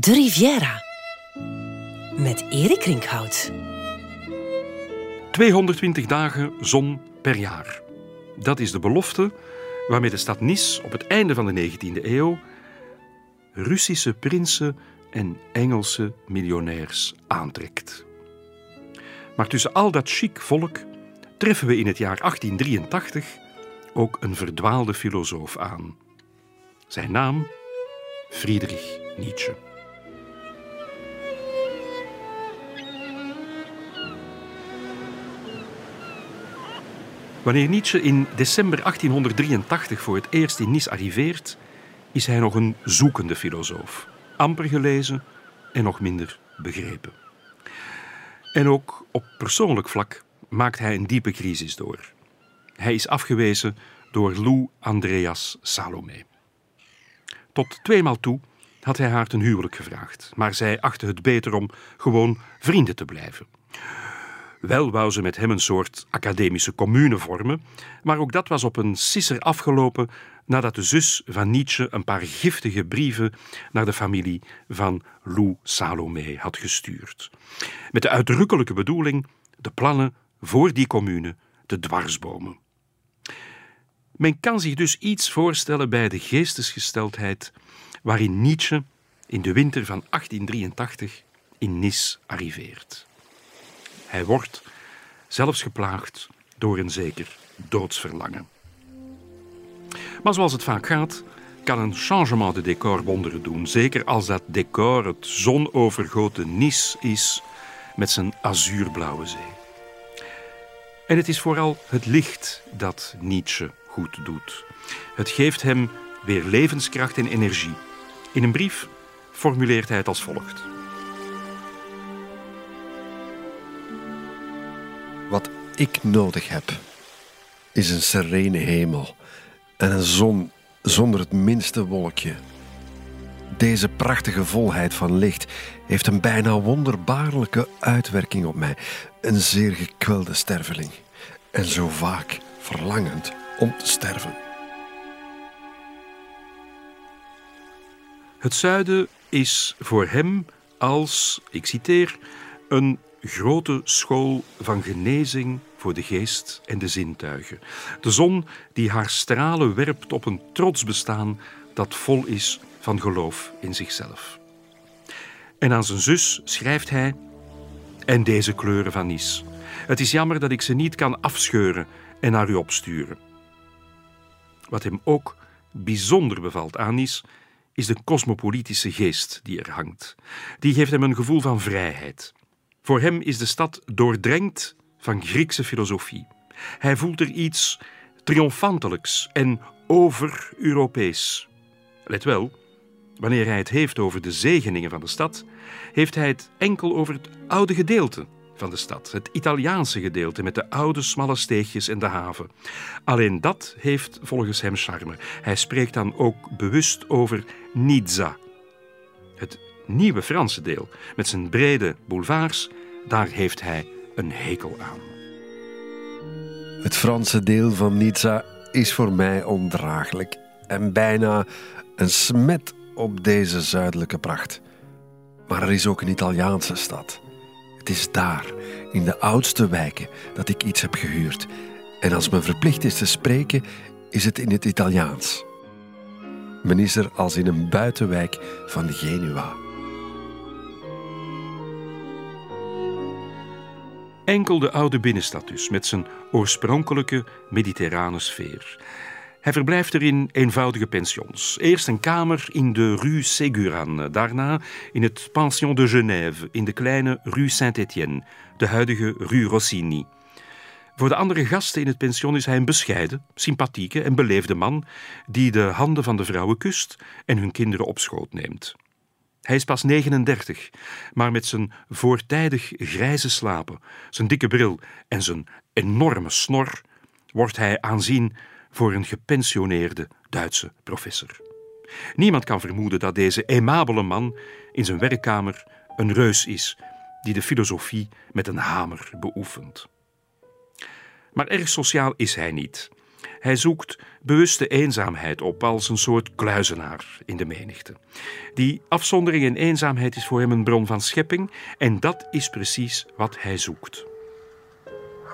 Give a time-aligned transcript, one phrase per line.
[0.00, 0.82] De Riviera.
[2.16, 3.52] Met Erik Rinkhout.
[5.30, 7.80] 220 dagen zon per jaar.
[8.36, 9.32] Dat is de belofte
[9.88, 12.38] waarmee de stad Nice op het einde van de 19e eeuw
[13.52, 14.76] Russische prinsen
[15.10, 18.04] en Engelse miljonairs aantrekt.
[19.36, 20.78] Maar tussen al dat chic volk
[21.38, 23.26] treffen we in het jaar 1883
[23.94, 25.96] ook een verdwaalde filosoof aan.
[26.86, 27.46] Zijn naam
[28.30, 29.67] Friedrich Nietzsche.
[37.42, 41.58] Wanneer Nietzsche in december 1883 voor het eerst in Nice arriveert,
[42.12, 44.08] is hij nog een zoekende filosoof.
[44.36, 45.22] Amper gelezen
[45.72, 47.12] en nog minder begrepen.
[48.52, 52.12] En ook op persoonlijk vlak maakt hij een diepe crisis door.
[52.76, 53.76] Hij is afgewezen
[54.10, 56.24] door Lou Andreas Salome.
[57.52, 58.40] Tot tweemaal toe
[58.80, 63.04] had hij haar ten huwelijk gevraagd, maar zij achtte het beter om gewoon vrienden te
[63.04, 63.46] blijven.
[64.60, 67.62] Wel wou ze met hem een soort academische commune vormen,
[68.02, 70.08] maar ook dat was op een sisser afgelopen
[70.44, 73.32] nadat de zus van Nietzsche een paar giftige brieven
[73.72, 77.30] naar de familie van Lou Salome had gestuurd.
[77.90, 82.58] Met de uitdrukkelijke bedoeling de plannen voor die commune te dwarsbomen.
[84.16, 87.52] Men kan zich dus iets voorstellen bij de geestesgesteldheid
[88.02, 88.82] waarin Nietzsche
[89.26, 91.22] in de winter van 1883
[91.58, 93.07] in Nice arriveert.
[94.08, 94.62] Hij wordt
[95.28, 96.28] zelfs geplaagd
[96.58, 98.48] door een zeker doodsverlangen.
[100.22, 101.22] Maar zoals het vaak gaat,
[101.64, 103.66] kan een changement de decor wonderen doen.
[103.66, 107.42] Zeker als dat decor het zonovergoten Nice is
[107.96, 109.56] met zijn azuurblauwe zee.
[111.06, 114.64] En het is vooral het licht dat Nietzsche goed doet.
[115.14, 115.90] Het geeft hem
[116.24, 117.74] weer levenskracht en energie.
[118.32, 118.88] In een brief
[119.32, 120.77] formuleert hij het als volgt.
[125.78, 126.72] Ik nodig heb,
[127.72, 129.16] is een serene hemel
[129.76, 130.50] en een zon
[130.82, 132.34] zonder het minste wolkje.
[133.56, 135.46] Deze prachtige volheid van licht
[135.86, 138.76] heeft een bijna wonderbaarlijke uitwerking op mij.
[139.20, 140.90] Een zeer gekwelde sterveling.
[141.50, 144.34] En zo vaak verlangend om te sterven.
[148.38, 150.46] Het zuiden is voor hem
[150.78, 152.18] als, ik citeer,
[152.68, 157.58] een grote school van genezing voor de geest en de zintuigen.
[158.00, 161.40] De zon die haar stralen werpt op een trots bestaan
[161.74, 164.38] dat vol is van geloof in zichzelf.
[165.58, 167.14] En aan zijn zus schrijft hij:
[168.04, 169.42] En deze kleuren van Nice.
[169.86, 171.86] Het is jammer dat ik ze niet kan afscheuren
[172.20, 173.18] en naar u opsturen.
[174.68, 175.36] Wat hem ook
[175.70, 177.22] bijzonder bevalt aan Nice,
[177.72, 180.14] is de cosmopolitische geest die er hangt.
[180.58, 182.32] Die geeft hem een gevoel van vrijheid.
[182.82, 186.26] Voor hem is de stad doordrenkt van Griekse filosofie.
[186.78, 187.78] Hij voelt er iets
[188.24, 191.48] triomfantelijks en over-Europees.
[192.04, 192.52] Let wel,
[193.16, 195.44] wanneer hij het heeft over de zegeningen van de stad,
[195.92, 200.54] heeft hij het enkel over het oude gedeelte van de stad, het Italiaanse gedeelte met
[200.54, 202.50] de oude smalle steegjes en de haven.
[203.04, 205.16] Alleen dat heeft volgens hem charme.
[205.42, 208.36] Hij spreekt dan ook bewust over Nizza,
[209.36, 212.70] het nieuwe Franse deel met zijn brede boulevards.
[213.06, 213.86] Daar heeft hij
[214.18, 214.98] een hekel aan.
[216.82, 220.36] Het Franse deel van Nizza is voor mij ondraaglijk
[220.66, 221.46] en bijna
[221.96, 224.60] een smet op deze zuidelijke pracht.
[225.48, 227.20] Maar er is ook een Italiaanse stad.
[227.78, 228.44] Het is daar,
[228.92, 231.46] in de oudste wijken, dat ik iets heb gehuurd.
[232.00, 233.64] En als men verplicht is te spreken,
[234.10, 235.44] is het in het Italiaans.
[236.62, 239.67] Men is er als in een buitenwijk van Genua.
[244.28, 248.80] Enkel de oude binnenstad dus, met zijn oorspronkelijke mediterrane sfeer.
[249.40, 251.58] Hij verblijft er in eenvoudige pensions.
[251.60, 254.60] Eerst een kamer in de Rue Séguran, daarna
[254.92, 258.24] in het Pension de Genève in de kleine Rue Saint-Étienne,
[258.56, 260.04] de huidige Rue Rossini.
[260.96, 264.84] Voor de andere gasten in het pension is hij een bescheiden, sympathieke en beleefde man
[265.26, 268.74] die de handen van de vrouwen kust en hun kinderen op schoot neemt.
[269.42, 270.70] Hij is pas 39,
[271.12, 273.80] maar met zijn voortijdig grijze slapen,
[274.10, 276.80] zijn dikke bril en zijn enorme snor
[277.32, 278.36] wordt hij aanzien
[278.70, 281.40] voor een gepensioneerde Duitse professor.
[282.14, 284.38] Niemand kan vermoeden dat deze aimabele man
[284.72, 285.64] in zijn werkkamer
[285.96, 286.78] een reus is
[287.22, 289.86] die de filosofie met een hamer beoefent.
[291.32, 292.88] Maar erg sociaal is hij niet.
[293.38, 297.94] Hij zoekt bewuste eenzaamheid op als een soort kluizenaar in de menigte.
[298.54, 303.06] Die afzondering en eenzaamheid is voor hem een bron van schepping en dat is precies
[303.16, 304.06] wat hij zoekt.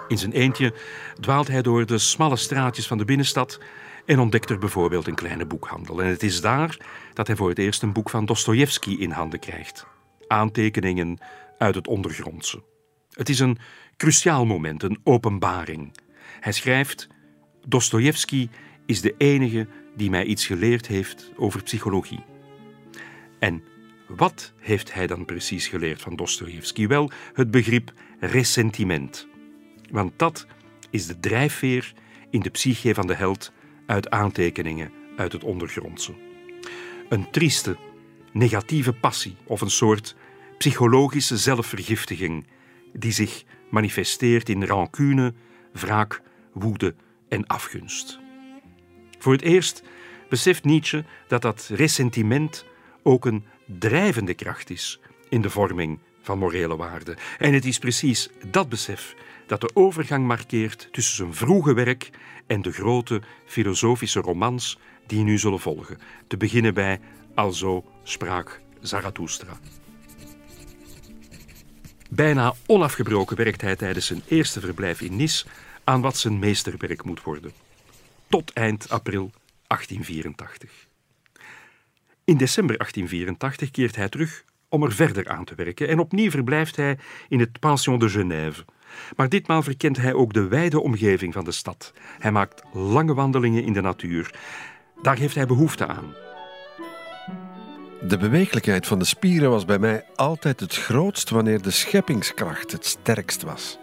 [0.09, 0.75] In zijn eentje
[1.21, 3.61] dwaalt hij door de smalle straatjes van de binnenstad
[4.07, 6.03] en ontdekt er bijvoorbeeld een kleine boekhandel.
[6.03, 6.77] En het is daar
[7.13, 9.87] dat hij voor het eerst een boek van Dostojevski in handen krijgt.
[10.27, 11.19] Aantekeningen
[11.59, 12.63] uit het ondergrondse.
[13.11, 13.59] Het is een
[13.97, 15.93] cruciaal moment, een openbaring.
[16.41, 17.09] Hij schrijft:
[17.67, 18.49] Dostojevski
[18.87, 19.67] is de enige
[19.97, 22.25] die mij iets geleerd heeft over psychologie.
[23.39, 23.63] En
[24.09, 26.87] wat heeft hij dan precies geleerd van Dostojevski?
[26.87, 29.29] Wel, het begrip ressentiment.
[29.91, 30.47] Want dat
[30.91, 31.93] is de drijfveer
[32.31, 33.53] in de psyche van de held
[33.87, 36.15] uit aantekeningen uit het ondergrondse.
[37.09, 37.77] Een trieste,
[38.33, 40.17] negatieve passie of een soort
[40.59, 42.47] psychologische zelfvergiftiging
[42.93, 45.35] die zich manifesteert in rancune,
[45.73, 46.23] wraak,
[46.53, 46.95] woede
[47.29, 48.19] en afgunst.
[49.19, 49.83] Voor het eerst
[50.29, 52.65] beseft Nietzsche dat dat ressentiment
[53.03, 57.17] ook een drijvende kracht is in de vorming van morele waarden.
[57.39, 59.15] En het is precies dat besef
[59.47, 62.11] dat de overgang markeert tussen zijn vroege werk
[62.47, 65.99] en de grote filosofische romans die nu zullen volgen.
[66.27, 67.01] Te beginnen bij
[67.35, 69.59] Alzo sprak Zarathustra.
[72.11, 75.47] Bijna onafgebroken werkt hij tijdens zijn eerste verblijf in Nice
[75.85, 77.53] aan wat zijn meesterwerk moet worden.
[78.29, 79.31] Tot eind april
[79.67, 80.71] 1884.
[82.25, 86.77] In december 1884 keert hij terug om er verder aan te werken en opnieuw verblijft
[86.77, 86.99] hij
[87.29, 88.65] in het Pension de Genève.
[89.17, 91.93] Maar ditmaal verkent hij ook de wijde omgeving van de stad.
[92.19, 94.35] Hij maakt lange wandelingen in de natuur.
[95.03, 96.15] Daar heeft hij behoefte aan.
[98.09, 102.87] De bewegelijkheid van de spieren was bij mij altijd het grootst wanneer de scheppingskracht het
[102.87, 103.79] sterkst was.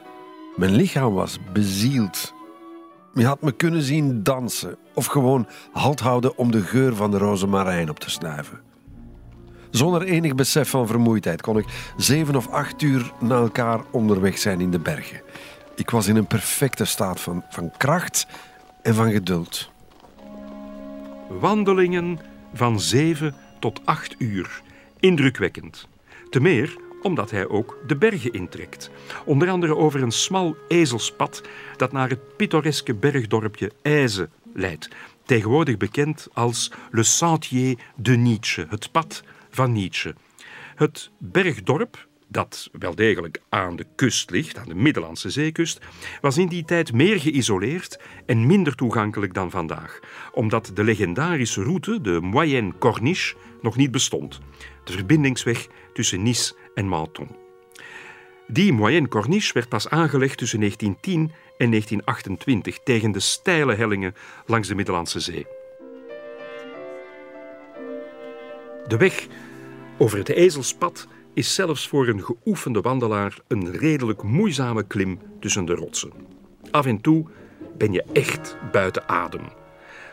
[0.56, 2.34] Mijn lichaam was bezield.
[3.14, 7.18] Je had me kunnen zien dansen of gewoon halt houden om de geur van de
[7.18, 8.60] rozemarijn op te snuiven.
[9.70, 14.62] Zonder enig besef van vermoeidheid kon ik zeven of acht uur na elkaar onderweg zijn
[14.62, 15.22] in de bergen.
[15.76, 18.28] Ik was in een perfecte staat van, van kracht
[18.82, 19.70] en van geduld.
[21.40, 22.20] Wandelingen
[22.54, 24.62] van zeven tot acht uur.
[25.00, 25.88] Indrukwekkend.
[26.30, 28.90] Te meer omdat hij ook de bergen intrekt.
[29.26, 31.42] Onder andere over een smal ezelspad
[31.78, 34.90] dat naar het pittoreske bergdorpje IJze leidt.
[35.26, 40.16] Tegenwoordig bekend als Le Sentier de Nietzsche, het pad van Nietzsche.
[40.76, 45.80] Het bergdorp, dat wel degelijk aan de kust ligt, aan de Middellandse zeekust,
[46.22, 50.00] was in die tijd meer geïsoleerd en minder toegankelijk dan vandaag,
[50.34, 54.40] omdat de legendarische route, de Moyenne Corniche, nog niet bestond.
[54.84, 57.28] De verbindingsweg tussen Nice en Menton.
[58.48, 64.16] Die Moyenne Corniche werd pas aangelegd tussen 1910 en 1928 tegen de steile hellingen
[64.46, 65.48] langs de Middellandse Zee.
[68.88, 69.28] De weg
[69.98, 75.74] over het ezelspad is zelfs voor een geoefende wandelaar een redelijk moeizame klim tussen de
[75.74, 76.12] rotsen.
[76.72, 77.26] Af en toe
[77.78, 79.50] ben je echt buiten adem.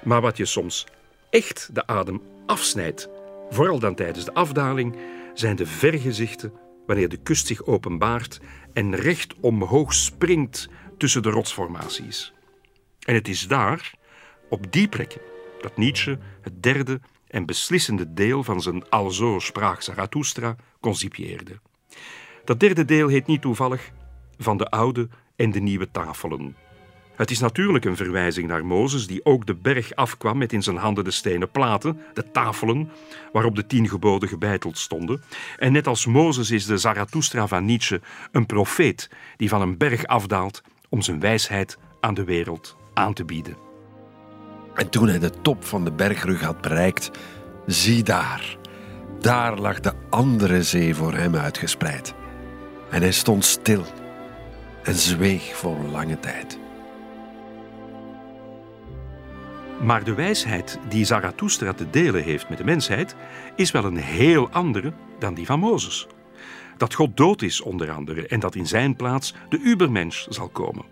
[0.04, 0.86] Maar wat je soms
[1.30, 3.08] echt de adem afsnijdt,
[3.50, 4.96] vooral dan tijdens de afdaling,
[5.38, 6.52] zijn de vergezichten
[6.86, 8.40] wanneer de kust zich openbaart
[8.72, 12.32] en recht omhoog springt tussen de rotsformaties.
[13.04, 13.94] En het is daar,
[14.48, 15.20] op die plekken,
[15.60, 21.60] dat Nietzsche het derde en beslissende deel van zijn Alzo spraak Zarathustra concipieerde.
[22.44, 23.90] Dat derde deel heet niet toevallig
[24.38, 26.56] van de oude en de nieuwe tafelen.
[27.18, 30.76] Het is natuurlijk een verwijzing naar Mozes, die ook de berg afkwam met in zijn
[30.76, 32.90] handen de stenen platen, de tafelen,
[33.32, 35.22] waarop de tien geboden gebeiteld stonden.
[35.56, 38.00] En net als Mozes is de Zarathustra van Nietzsche
[38.32, 43.24] een profeet die van een berg afdaalt om zijn wijsheid aan de wereld aan te
[43.24, 43.56] bieden.
[44.74, 47.10] En toen hij de top van de bergrug had bereikt,
[47.66, 48.56] zie daar,
[49.20, 52.14] daar lag de andere zee voor hem uitgespreid.
[52.90, 53.84] En hij stond stil
[54.82, 56.58] en zweeg voor lange tijd.
[59.82, 63.16] Maar de wijsheid die Zarathustra te delen heeft met de mensheid
[63.56, 66.06] is wel een heel andere dan die van Mozes.
[66.76, 70.84] Dat God dood is onder andere en dat in zijn plaats de Ubermensch zal komen.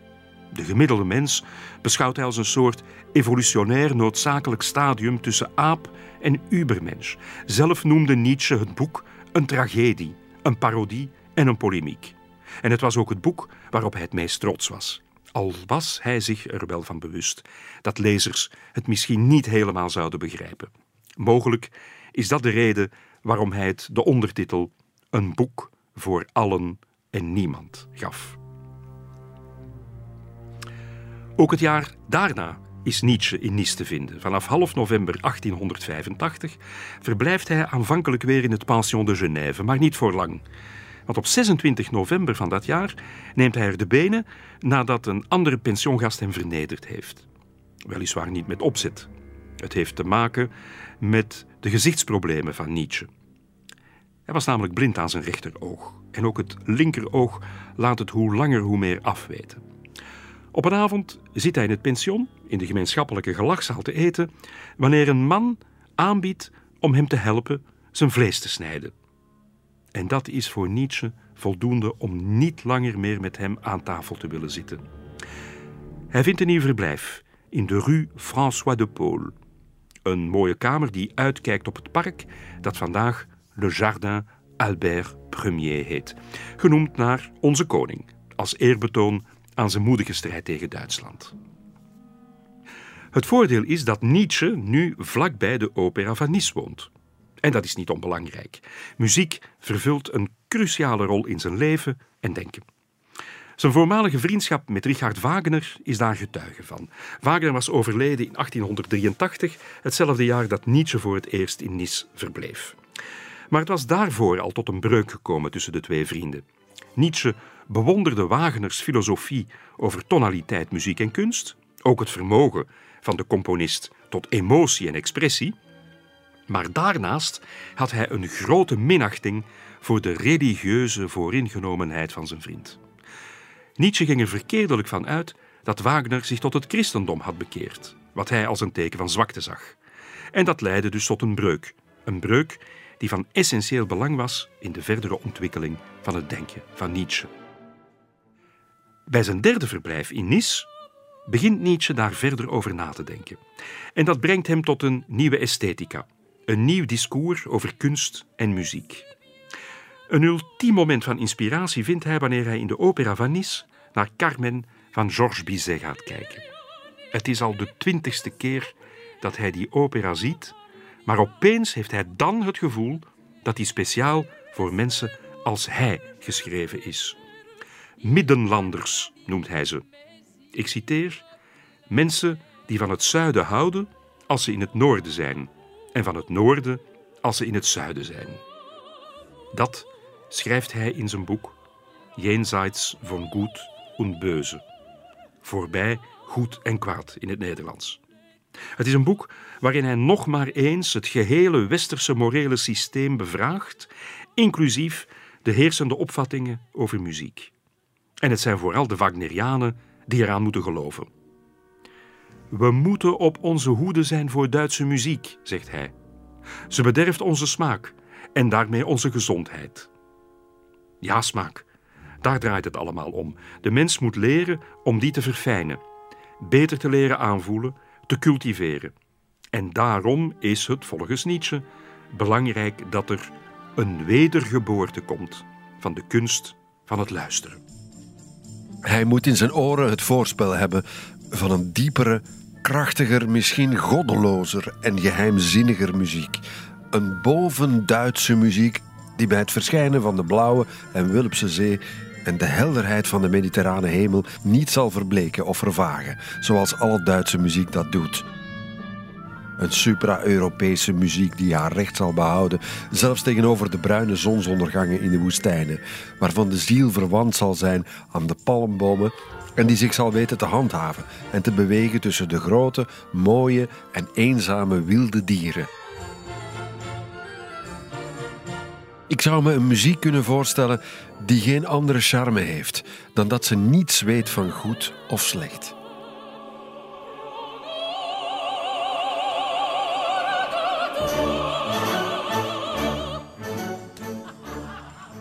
[0.53, 1.45] De gemiddelde mens
[1.83, 5.91] beschouwt hij als een soort evolutionair noodzakelijk stadium tussen aap
[6.21, 7.17] en Ubermensch.
[7.47, 12.15] Zelf noemde Nietzsche het boek een tragedie, een parodie en een polemiek.
[12.63, 15.06] En het was ook het boek waarop hij het meest trots was.
[15.37, 17.43] Al was hij zich er wel van bewust
[17.81, 20.69] dat lezers het misschien niet helemaal zouden begrijpen.
[21.17, 21.71] Mogelijk
[22.11, 22.91] is dat de reden
[23.23, 24.73] waarom hij het de ondertitel
[25.11, 26.79] Een boek voor allen
[27.11, 28.37] en niemand gaf.
[31.37, 34.21] Ook het jaar daarna is Nietzsche in Nice te vinden.
[34.21, 36.57] Vanaf half november 1885
[37.01, 40.41] verblijft hij aanvankelijk weer in het pension de Genève, maar niet voor lang.
[41.07, 42.95] Want op 26 november van dat jaar
[43.35, 44.27] neemt hij er de benen
[44.59, 47.27] nadat een andere pensiongast hem vernederd heeft.
[47.87, 49.09] Weliswaar niet met opzet.
[49.57, 50.51] Het heeft te maken
[50.99, 53.07] met de gezichtsproblemen van Nietzsche.
[54.25, 55.95] Hij was namelijk blind aan zijn rechteroog.
[56.11, 57.41] En ook het linkeroog
[57.77, 59.63] laat het hoe langer hoe meer afweten.
[60.51, 64.31] Op een avond zit hij in het pension, in de gemeenschappelijke gelachzaal te eten,
[64.77, 65.59] wanneer een man
[65.95, 68.93] aanbiedt om hem te helpen zijn vlees te snijden.
[69.97, 74.29] En dat is voor Nietzsche voldoende om niet langer meer met hem aan tafel te
[74.29, 74.81] willen zitten.
[76.09, 79.31] Hij vindt een nieuw verblijf in de rue François de Paul.
[80.03, 82.25] Een mooie kamer die uitkijkt op het park
[82.61, 84.27] dat vandaag Le Jardin
[84.57, 86.15] Albert Ier heet,
[86.57, 89.25] genoemd naar onze koning, als eerbetoon
[89.55, 91.35] aan zijn moedige strijd tegen Duitsland.
[93.11, 96.91] Het voordeel is dat Nietzsche nu vlakbij de opera van Nice woont.
[97.41, 98.61] En dat is niet onbelangrijk.
[98.97, 102.63] Muziek vervult een cruciale rol in zijn leven en denken.
[103.57, 106.89] Zijn voormalige vriendschap met Richard Wagner is daar getuige van.
[107.21, 112.75] Wagner was overleden in 1883, hetzelfde jaar dat Nietzsche voor het eerst in Nice verbleef.
[113.49, 116.45] Maar het was daarvoor al tot een breuk gekomen tussen de twee vrienden.
[116.95, 117.35] Nietzsche
[117.67, 122.67] bewonderde Wagners filosofie over tonaliteit, muziek en kunst, ook het vermogen
[123.01, 125.55] van de componist tot emotie en expressie.
[126.47, 127.41] Maar daarnaast
[127.75, 129.45] had hij een grote minachting
[129.81, 132.79] voor de religieuze vooringenomenheid van zijn vriend.
[133.75, 138.29] Nietzsche ging er verkeerdelijk van uit dat Wagner zich tot het christendom had bekeerd, wat
[138.29, 139.75] hij als een teken van zwakte zag.
[140.33, 141.75] En dat leidde dus tot een breuk.
[142.05, 142.59] Een breuk
[142.99, 147.27] die van essentieel belang was in de verdere ontwikkeling van het denken van Nietzsche.
[149.05, 150.67] Bij zijn derde verblijf in Nice
[151.27, 153.39] begint Nietzsche daar verder over na te denken.
[153.95, 156.07] En dat brengt hem tot een nieuwe esthetica,
[156.47, 159.05] een nieuw discours over kunst en muziek.
[160.09, 164.09] Een ultiem moment van inspiratie vindt hij wanneer hij in de opera van Nice naar
[164.17, 166.43] Carmen van Georges Bizet gaat kijken.
[167.11, 168.75] Het is al de twintigste keer
[169.21, 170.55] dat hij die opera ziet,
[171.05, 172.99] maar opeens heeft hij dan het gevoel
[173.43, 175.11] dat die speciaal voor mensen
[175.45, 177.17] als hij geschreven is.
[177.97, 179.83] Middenlanders noemt hij ze.
[180.51, 181.25] Ik citeer:
[181.89, 183.89] Mensen die van het zuiden houden
[184.27, 185.49] als ze in het noorden zijn,
[185.97, 186.81] en van het noorden
[187.21, 188.29] als ze in het zuiden zijn.
[189.55, 189.87] Dat
[190.29, 191.55] schrijft hij in zijn boek
[192.17, 193.61] Jenseits von Gut
[193.97, 194.63] und Böse.
[195.41, 198.01] Voorbij goed en kwaad in het Nederlands.
[198.77, 203.89] Het is een boek waarin hij nog maar eens het gehele westerse morele systeem bevraagt,
[204.35, 205.09] inclusief
[205.43, 207.53] de heersende opvattingen over muziek.
[208.15, 209.77] En het zijn vooral de Wagnerianen
[210.07, 211.07] die eraan moeten geloven.
[212.49, 215.93] We moeten op onze hoede zijn voor Duitse muziek, zegt hij.
[216.69, 217.95] Ze bederft onze smaak
[218.33, 219.91] en daarmee onze gezondheid.
[221.01, 221.65] Ja, smaak.
[222.21, 223.35] Daar draait het allemaal om.
[223.61, 225.79] De mens moet leren om die te verfijnen,
[226.49, 227.75] beter te leren aanvoelen,
[228.07, 228.95] te cultiveren.
[229.51, 231.63] En daarom is het, volgens Nietzsche,
[232.17, 233.31] belangrijk dat er
[233.75, 235.45] een wedergeboorte komt
[235.79, 237.65] van de kunst van het luisteren.
[238.81, 240.85] Hij moet in zijn oren het voorspel hebben
[241.31, 242.23] van een diepere,
[242.63, 246.39] krachtiger, misschien goddelozer en geheimzinniger muziek.
[246.91, 248.81] Een bovenduitse muziek
[249.17, 251.81] die bij het verschijnen van de blauwe en Wulpse zee
[252.25, 257.39] en de helderheid van de mediterrane hemel niet zal verbleken of vervagen, zoals alle Duitse
[257.39, 258.25] muziek dat doet.
[259.59, 262.61] Een supra-Europese muziek die haar recht zal behouden,
[262.91, 265.81] zelfs tegenover de bruine zonsondergangen in de woestijnen,
[266.19, 269.13] waarvan de ziel verwant zal zijn aan de palmbomen
[269.55, 274.09] en die zich zal weten te handhaven en te bewegen tussen de grote, mooie en
[274.15, 275.67] eenzame wilde dieren.
[279.09, 280.81] Ik zou me een muziek kunnen voorstellen
[281.27, 282.85] die geen andere charme heeft
[283.15, 285.75] dan dat ze niets weet van goed of slecht.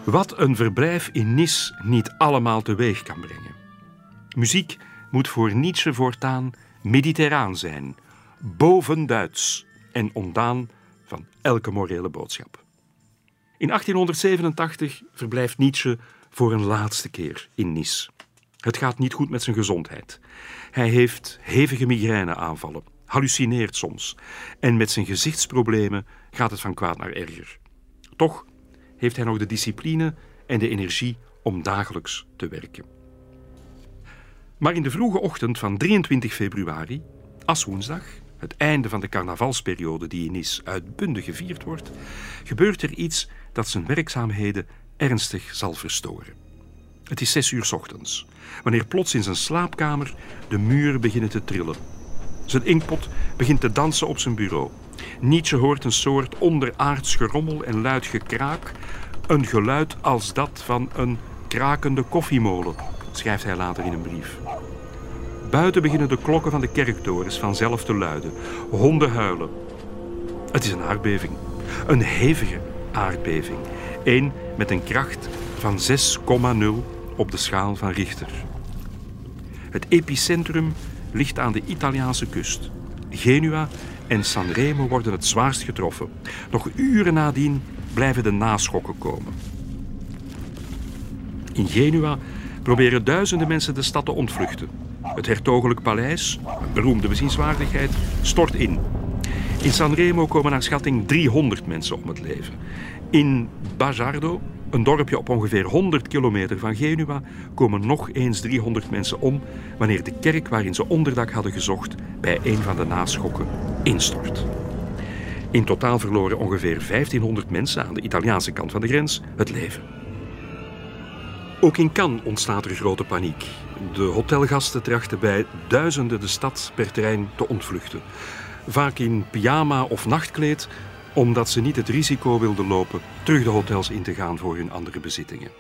[0.06, 3.56] Wat een verblijf in Nice niet allemaal teweeg kan brengen.
[4.36, 4.78] Muziek
[5.12, 7.96] moet voor Nietzsche voortaan mediterraan zijn,
[8.40, 10.70] bovenduits en ontdaan
[11.06, 12.64] van elke morele boodschap.
[13.58, 15.98] In 1887 verblijft Nietzsche
[16.30, 18.10] voor een laatste keer in Nice.
[18.60, 20.20] Het gaat niet goed met zijn gezondheid.
[20.72, 24.18] Hij heeft hevige migraineaanvallen, hallucineert soms
[24.60, 27.58] en met zijn gezichtsproblemen gaat het van kwaad naar erger.
[28.16, 28.46] Toch
[29.06, 30.14] heeft hij nog de discipline
[30.46, 32.86] en de energie om dagelijks te werken.
[34.58, 37.02] Maar in de vroege ochtend van 23 februari,
[37.46, 38.04] Aswoensdag,
[38.38, 41.92] het einde van de carnavalsperiode die in Nice uitbundig gevierd wordt,
[42.44, 46.34] gebeurt er iets dat zijn werkzaamheden ernstig zal verstoren.
[47.04, 48.26] Het is zes uur ochtends,
[48.64, 50.16] wanneer plots in zijn slaapkamer
[50.48, 51.76] de muren beginnen te trillen.
[52.46, 54.72] Zijn inkpot begint te dansen op zijn bureau.
[55.20, 58.72] Nietzsche hoort een soort onderaards gerommel en luid gekraak,
[59.28, 62.76] een geluid als dat van een krakende koffiemolen,
[63.12, 64.38] schrijft hij later in een brief.
[65.50, 68.32] Buiten beginnen de klokken van de kerktorens vanzelf te luiden.
[68.70, 69.50] Honden huilen.
[70.52, 71.34] Het is een aardbeving.
[71.88, 72.60] Een hevige
[72.92, 73.58] aardbeving.
[74.04, 76.66] Eén met een kracht van 6,0
[77.16, 78.28] op de schaal van Richter.
[79.70, 80.74] Het epicentrum
[81.12, 82.70] ligt aan de Italiaanse kust.
[83.10, 83.68] Genua
[84.08, 86.08] en Sanremo worden het zwaarst getroffen.
[86.52, 87.62] Nog uren nadien
[87.94, 89.34] blijven de naschokken komen.
[91.54, 92.18] In Genua
[92.62, 94.68] proberen duizenden mensen de stad te ontvluchten.
[95.02, 98.80] Het hertogelijk paleis, een beroemde bezienswaardigheid, stort in.
[99.62, 102.54] In Sanremo komen naar schatting 300 mensen om het leven.
[103.10, 107.22] In Bajardo, een dorpje op ongeveer 100 kilometer van Genua,
[107.54, 109.42] komen nog eens 300 mensen om
[109.78, 113.48] wanneer de kerk waarin ze onderdak hadden gezocht bij een van de naschokken
[113.86, 114.46] instort.
[115.52, 119.84] In totaal verloren ongeveer 1500 mensen aan de Italiaanse kant van de grens het leven.
[121.62, 123.46] Ook in Cannes ontstaat er grote paniek.
[123.94, 128.02] De hotelgasten trachten bij duizenden de stad per trein te ontvluchten.
[128.68, 130.68] Vaak in pyjama of nachtkleed,
[131.14, 134.72] omdat ze niet het risico wilden lopen terug de hotels in te gaan voor hun
[134.72, 135.52] andere bezittingen.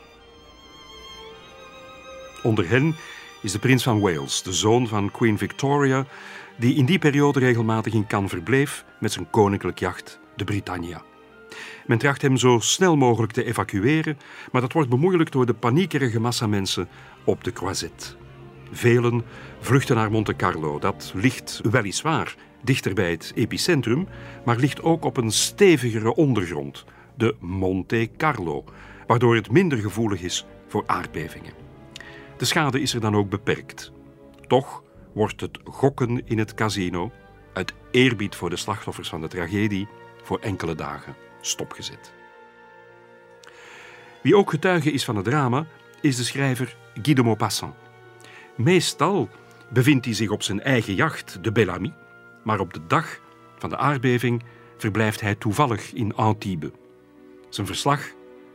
[2.44, 2.96] Onder hen
[3.41, 6.05] is de prins van Wales, de zoon van Queen Victoria,
[6.57, 11.03] die in die periode regelmatig in Cannes verbleef met zijn koninklijk jacht, de Britannia.
[11.85, 14.17] Men tracht hem zo snel mogelijk te evacueren,
[14.51, 16.88] maar dat wordt bemoeilijkt door de paniekerige massa mensen
[17.24, 18.15] op de Croisette.
[18.71, 19.24] Velen
[19.59, 20.79] vluchten naar Monte Carlo.
[20.79, 24.07] Dat ligt weliswaar dichter bij het epicentrum,
[24.45, 26.85] maar ligt ook op een stevigere ondergrond,
[27.17, 28.63] de Monte Carlo,
[29.07, 31.53] waardoor het minder gevoelig is voor aardbevingen.
[32.37, 33.91] De schade is er dan ook beperkt.
[34.48, 34.83] Toch
[35.16, 37.12] wordt het gokken in het casino,
[37.54, 39.88] uit eerbied voor de slachtoffers van de tragedie,
[40.24, 42.14] voor enkele dagen stopgezet.
[44.22, 45.66] Wie ook getuige is van het drama,
[46.01, 47.75] is de schrijver Guy de Maupassant.
[48.56, 49.30] Meestal
[49.70, 51.94] bevindt hij zich op zijn eigen jacht, de Bellamy,
[52.44, 53.20] maar op de dag
[53.58, 54.44] van de aardbeving
[54.78, 56.70] verblijft hij toevallig in Antibes.
[57.50, 58.01] Zijn verslag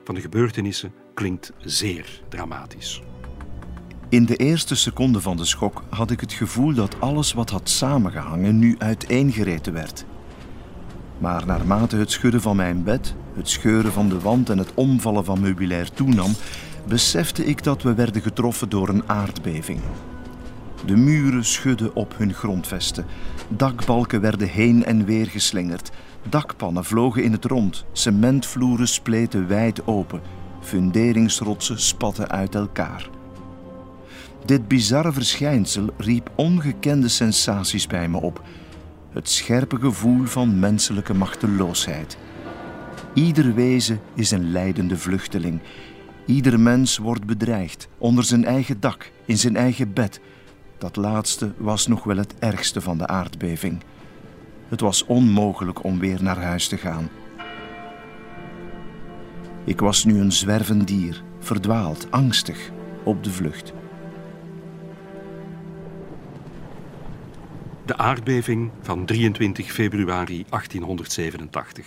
[0.05, 3.03] van de gebeurtenissen klinkt zeer dramatisch.
[4.11, 7.69] In de eerste seconde van de schok had ik het gevoel dat alles wat had
[7.69, 10.05] samengehangen nu uiteengereten werd.
[11.19, 15.25] Maar naarmate het schudden van mijn bed, het scheuren van de wand en het omvallen
[15.25, 16.33] van meubilair toenam,
[16.89, 19.81] besefte ik dat we werden getroffen door een aardbeving.
[20.87, 23.07] De muren schudden op hun grondvesten.
[23.49, 25.91] Dakbalken werden heen en weer geslingerd.
[26.29, 27.85] Dakpannen vlogen in het rond.
[27.93, 30.21] Cementvloeren spleten wijd open.
[30.61, 33.11] Funderingsrotsen spatten uit elkaar.
[34.45, 38.43] Dit bizarre verschijnsel riep ongekende sensaties bij me op.
[39.13, 42.19] Het scherpe gevoel van menselijke machteloosheid.
[43.15, 45.61] Ieder wezen is een lijdende vluchteling.
[46.27, 50.21] Ieder mens wordt bedreigd, onder zijn eigen dak, in zijn eigen bed.
[50.79, 53.83] Dat laatste was nog wel het ergste van de aardbeving.
[54.69, 57.09] Het was onmogelijk om weer naar huis te gaan.
[59.65, 62.71] Ik was nu een zwervend dier, verdwaald, angstig,
[63.03, 63.73] op de vlucht.
[67.91, 71.87] De aardbeving van 23 februari 1887,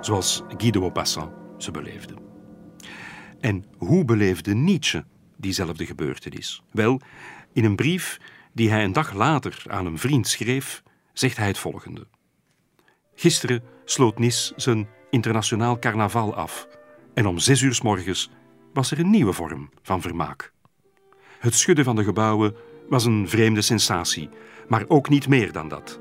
[0.00, 2.14] zoals Guy de Maupassant ze beleefde.
[3.40, 5.04] En hoe beleefde Nietzsche
[5.36, 6.62] diezelfde gebeurtenis?
[6.70, 7.00] Wel,
[7.52, 8.20] in een brief
[8.52, 12.06] die hij een dag later aan een vriend schreef, zegt hij het volgende.
[13.14, 16.68] Gisteren sloot Nis zijn internationaal carnaval af
[17.14, 18.30] en om zes uur s morgens
[18.72, 20.52] was er een nieuwe vorm van vermaak.
[21.38, 22.54] Het schudden van de gebouwen
[22.88, 24.28] was een vreemde sensatie,
[24.72, 26.00] maar ook niet meer dan dat.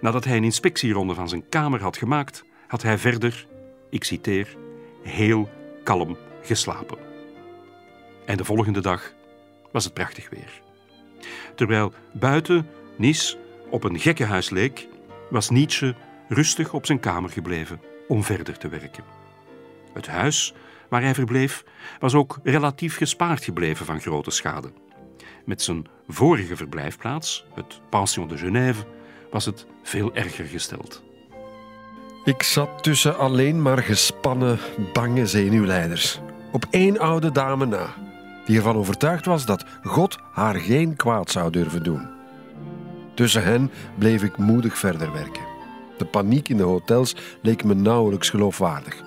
[0.00, 3.46] Nadat hij een inspectieronde van zijn kamer had gemaakt, had hij verder,
[3.90, 4.56] ik citeer,
[5.02, 5.48] heel
[5.82, 6.98] kalm geslapen.
[8.26, 9.12] En de volgende dag
[9.72, 10.62] was het prachtig weer.
[11.54, 13.36] Terwijl buiten Nice
[13.70, 14.88] op een gekkenhuis leek,
[15.30, 15.94] was Nietzsche
[16.28, 19.04] rustig op zijn kamer gebleven om verder te werken.
[19.92, 20.54] Het huis
[20.88, 21.64] waar hij verbleef
[22.00, 24.72] was ook relatief gespaard gebleven van grote schade.
[25.44, 28.84] Met zijn vorige verblijfplaats, het Pension de Genève,
[29.30, 31.02] was het veel erger gesteld.
[32.24, 34.58] Ik zat tussen alleen maar gespannen,
[34.92, 36.20] bange zenuwleiders.
[36.52, 37.94] Op één oude dame na,
[38.46, 42.08] die ervan overtuigd was dat God haar geen kwaad zou durven doen.
[43.14, 45.50] Tussen hen bleef ik moedig verder werken.
[45.98, 49.02] De paniek in de hotels leek me nauwelijks geloofwaardig.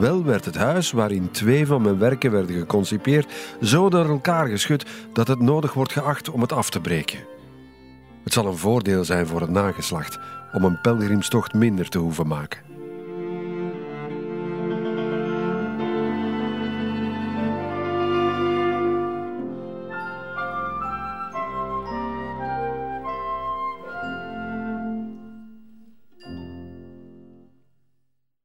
[0.00, 4.86] Wel werd het huis waarin twee van mijn werken werden geconcipeerd zo door elkaar geschud
[5.12, 7.18] dat het nodig wordt geacht om het af te breken.
[8.24, 10.18] Het zal een voordeel zijn voor het nageslacht
[10.52, 12.73] om een pelgrimstocht minder te hoeven maken.